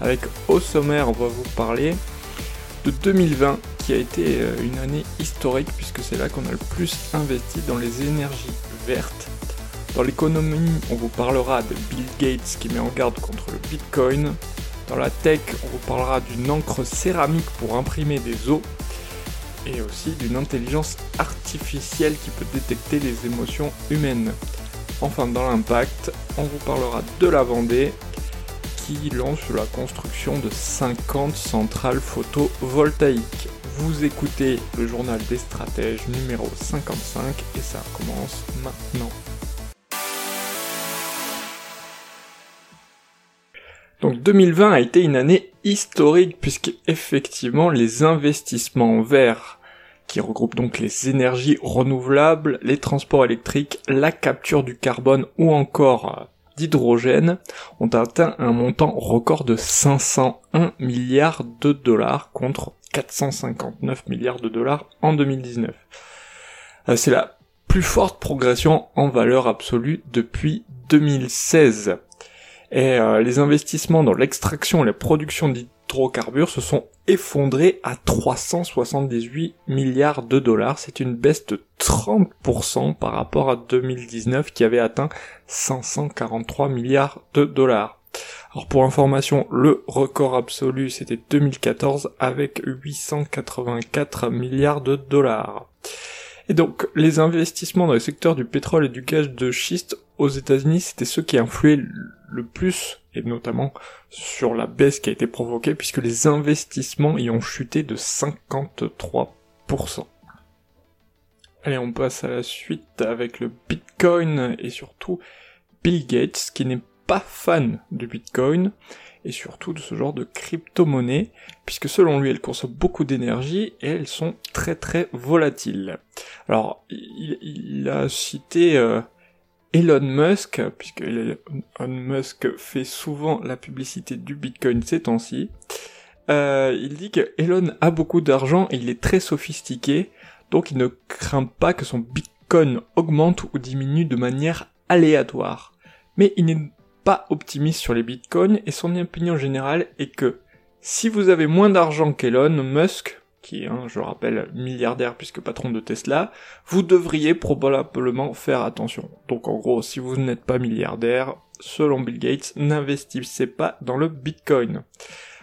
[0.00, 1.94] Avec au sommaire, on va vous parler
[2.84, 6.56] de 2020 qui a été euh, une année historique puisque c'est là qu'on a le
[6.56, 8.52] plus investi dans les énergies
[8.86, 9.28] vertes.
[9.94, 14.34] Dans l'économie, on vous parlera de Bill Gates qui met en garde contre le Bitcoin.
[14.88, 18.60] Dans la tech, on vous parlera d'une encre céramique pour imprimer des os
[19.66, 24.32] et aussi d'une intelligence artificielle qui peut détecter les émotions humaines.
[25.02, 27.92] Enfin, dans l'impact, on vous parlera de la Vendée
[29.14, 33.48] lance la construction de 50 centrales photovoltaïques.
[33.78, 39.10] Vous écoutez le journal des stratèges numéro 55 et ça commence maintenant.
[44.00, 49.58] Donc 2020 a été une année historique puisque effectivement les investissements verts
[50.06, 56.18] qui regroupent donc les énergies renouvelables, les transports électriques, la capture du carbone ou encore
[56.18, 56.24] euh,
[56.60, 57.38] d'hydrogène
[57.80, 64.90] ont atteint un montant record de 501 milliards de dollars contre 459 milliards de dollars
[65.00, 65.74] en 2019.
[66.88, 71.96] Euh, c'est la plus forte progression en valeur absolue depuis 2016.
[72.72, 75.48] Et euh, les investissements dans l'extraction et la production
[75.90, 80.78] d'hydrocarbures se sont effondrés à 378 milliards de dollars.
[80.78, 85.08] C'est une baisse de 30% par rapport à 2019 qui avait atteint
[85.48, 87.98] 543 milliards de dollars.
[88.52, 95.68] Alors pour information, le record absolu c'était 2014 avec 884 milliards de dollars.
[96.48, 100.28] Et donc, les investissements dans le secteur du pétrole et du gaz de schiste aux
[100.28, 101.78] États-Unis, c'était ceux qui influaient
[102.30, 103.72] le plus, et notamment
[104.08, 110.06] sur la baisse qui a été provoquée, puisque les investissements y ont chuté de 53%.
[111.62, 115.18] Allez, on passe à la suite avec le Bitcoin et surtout
[115.82, 118.72] Bill Gates, qui n'est pas fan du Bitcoin,
[119.24, 121.30] et surtout de ce genre de crypto-monnaie,
[121.66, 125.98] puisque selon lui, elles consomment beaucoup d'énergie et elles sont très très volatiles.
[126.48, 129.00] Alors, il, a cité euh,
[129.72, 131.36] Elon Musk, puisque Elon
[131.88, 135.50] Musk fait souvent la publicité du Bitcoin ces temps-ci.
[136.28, 140.10] Euh, il dit que Elon a beaucoup d'argent et il est très sophistiqué,
[140.50, 145.72] donc il ne craint pas que son Bitcoin augmente ou diminue de manière aléatoire.
[146.16, 146.72] Mais il n'est
[147.04, 150.40] pas optimiste sur les bitcoins et son opinion générale est que
[150.80, 155.80] si vous avez moins d'argent qu'Elon Musk, qui est, je rappelle, milliardaire puisque patron de
[155.80, 156.32] Tesla,
[156.66, 159.10] vous devriez probablement faire attention.
[159.28, 164.08] Donc en gros, si vous n'êtes pas milliardaire, selon Bill Gates, n'investissez pas dans le
[164.08, 164.84] bitcoin.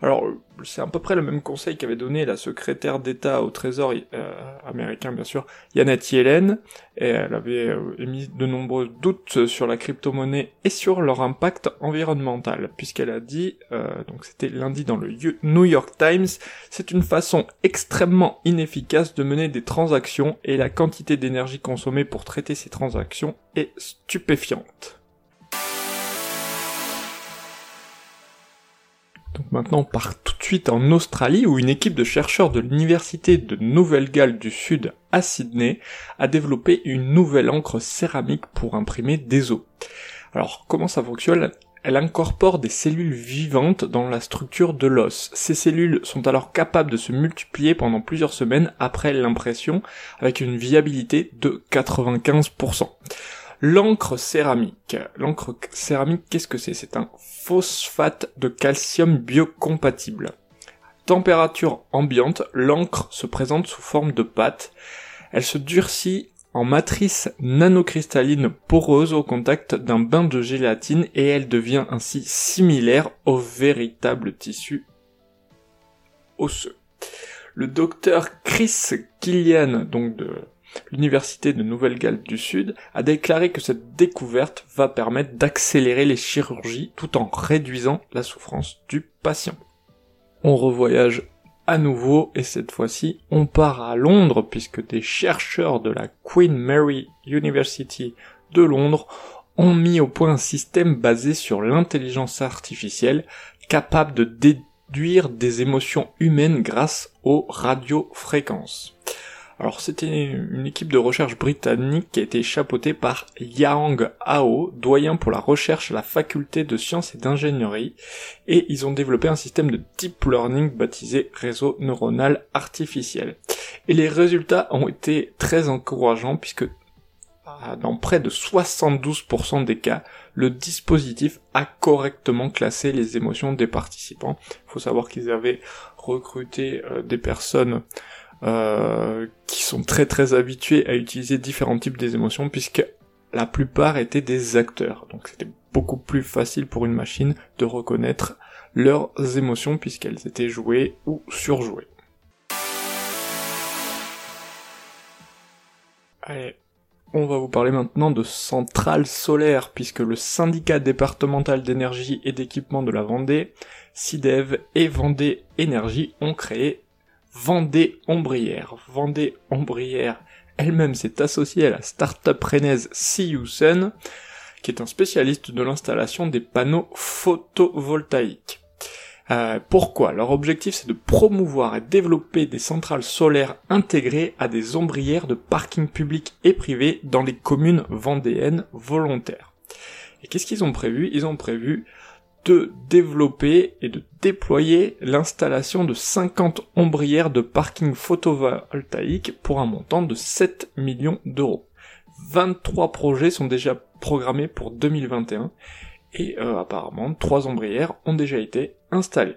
[0.00, 0.24] Alors,
[0.64, 4.32] c'est à peu près le même conseil qu'avait donné la secrétaire d'État au Trésor euh,
[4.64, 5.44] américain, bien sûr,
[5.74, 6.58] Janet Yellen,
[6.96, 11.70] et elle avait euh, émis de nombreux doutes sur la crypto-monnaie et sur leur impact
[11.80, 16.26] environnemental, puisqu'elle a dit, euh, donc c'était lundi dans le New York Times,
[16.70, 22.24] c'est une façon extrêmement inefficace de mener des transactions et la quantité d'énergie consommée pour
[22.24, 24.98] traiter ces transactions est stupéfiante.
[29.38, 32.58] Donc maintenant on part tout de suite en Australie où une équipe de chercheurs de
[32.58, 35.78] l'université de Nouvelle-Galles du Sud à Sydney
[36.18, 39.60] a développé une nouvelle encre céramique pour imprimer des os.
[40.34, 41.52] Alors comment ça fonctionne?
[41.84, 45.30] Elle incorpore des cellules vivantes dans la structure de l'os.
[45.32, 49.82] Ces cellules sont alors capables de se multiplier pendant plusieurs semaines après l'impression
[50.18, 52.88] avec une viabilité de 95%.
[53.60, 54.96] L'encre céramique.
[55.16, 56.74] L'encre céramique, qu'est-ce que c'est?
[56.74, 60.30] C'est un phosphate de calcium biocompatible.
[61.06, 64.72] Température ambiante, l'encre se présente sous forme de pâte.
[65.32, 71.48] Elle se durcit en matrice nanocristalline poreuse au contact d'un bain de gélatine et elle
[71.48, 74.86] devient ainsi similaire au véritable tissu
[76.38, 76.76] osseux.
[77.54, 78.72] Le docteur Chris
[79.20, 80.30] Killian, donc de
[80.90, 86.92] l'Université de Nouvelle-Galles du Sud a déclaré que cette découverte va permettre d'accélérer les chirurgies
[86.96, 89.56] tout en réduisant la souffrance du patient.
[90.44, 91.28] On revoyage
[91.66, 96.56] à nouveau et cette fois-ci on part à Londres puisque des chercheurs de la Queen
[96.56, 98.14] Mary University
[98.52, 99.06] de Londres
[99.56, 103.26] ont mis au point un système basé sur l'intelligence artificielle
[103.68, 104.24] capable de
[104.88, 108.97] produire des émotions humaines grâce aux radiofréquences.
[109.60, 115.16] Alors c'était une équipe de recherche britannique qui a été chapeautée par Yang Hao, doyen
[115.16, 117.96] pour la recherche à la faculté de sciences et d'ingénierie,
[118.46, 123.36] et ils ont développé un système de deep learning baptisé réseau neuronal artificiel.
[123.88, 126.68] Et les résultats ont été très encourageants puisque
[127.44, 133.66] ah, dans près de 72% des cas, le dispositif a correctement classé les émotions des
[133.66, 134.38] participants.
[134.50, 135.60] Il faut savoir qu'ils avaient
[135.96, 137.82] recruté euh, des personnes
[138.42, 142.84] euh, qui sont très très habitués à utiliser différents types des émotions puisque
[143.32, 145.06] la plupart étaient des acteurs.
[145.10, 148.38] Donc c'était beaucoup plus facile pour une machine de reconnaître
[148.74, 151.88] leurs émotions puisqu'elles étaient jouées ou surjouées.
[156.22, 156.56] Allez,
[157.14, 162.82] on va vous parler maintenant de centrales solaires, puisque le syndicat départemental d'énergie et d'équipement
[162.82, 163.54] de la Vendée,
[163.94, 166.82] SIDEV et Vendée Énergie ont créé
[167.40, 168.74] Vendée Ombrière.
[168.88, 170.20] Vendée Ombrière
[170.56, 173.92] elle-même s'est associée à la start-up rennaise Sun,
[174.60, 178.60] qui est un spécialiste de l'installation des panneaux photovoltaïques.
[179.30, 180.12] Euh, pourquoi?
[180.12, 185.34] Leur objectif c'est de promouvoir et développer des centrales solaires intégrées à des ombrières de
[185.34, 189.52] parking public et privé dans les communes vendéennes volontaires.
[190.24, 191.08] Et qu'est-ce qu'ils ont prévu?
[191.12, 191.86] Ils ont prévu
[192.44, 200.02] de développer et de déployer l'installation de 50 ombrières de parking photovoltaïque pour un montant
[200.02, 201.68] de 7 millions d'euros.
[202.30, 205.50] 23 projets sont déjà programmés pour 2021
[206.14, 209.36] et euh, apparemment trois ombrières ont déjà été installées.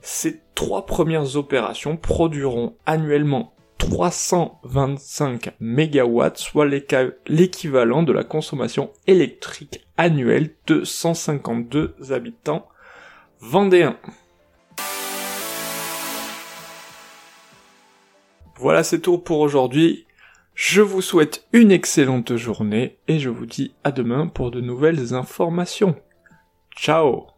[0.00, 10.54] Ces trois premières opérations produiront annuellement 325 MW, soit l'équivalent de la consommation électrique annuelle
[10.66, 12.68] de 152 habitants
[13.40, 13.96] vendéens.
[18.56, 20.06] Voilà, c'est tout pour aujourd'hui.
[20.54, 25.14] Je vous souhaite une excellente journée et je vous dis à demain pour de nouvelles
[25.14, 25.94] informations.
[26.76, 27.37] Ciao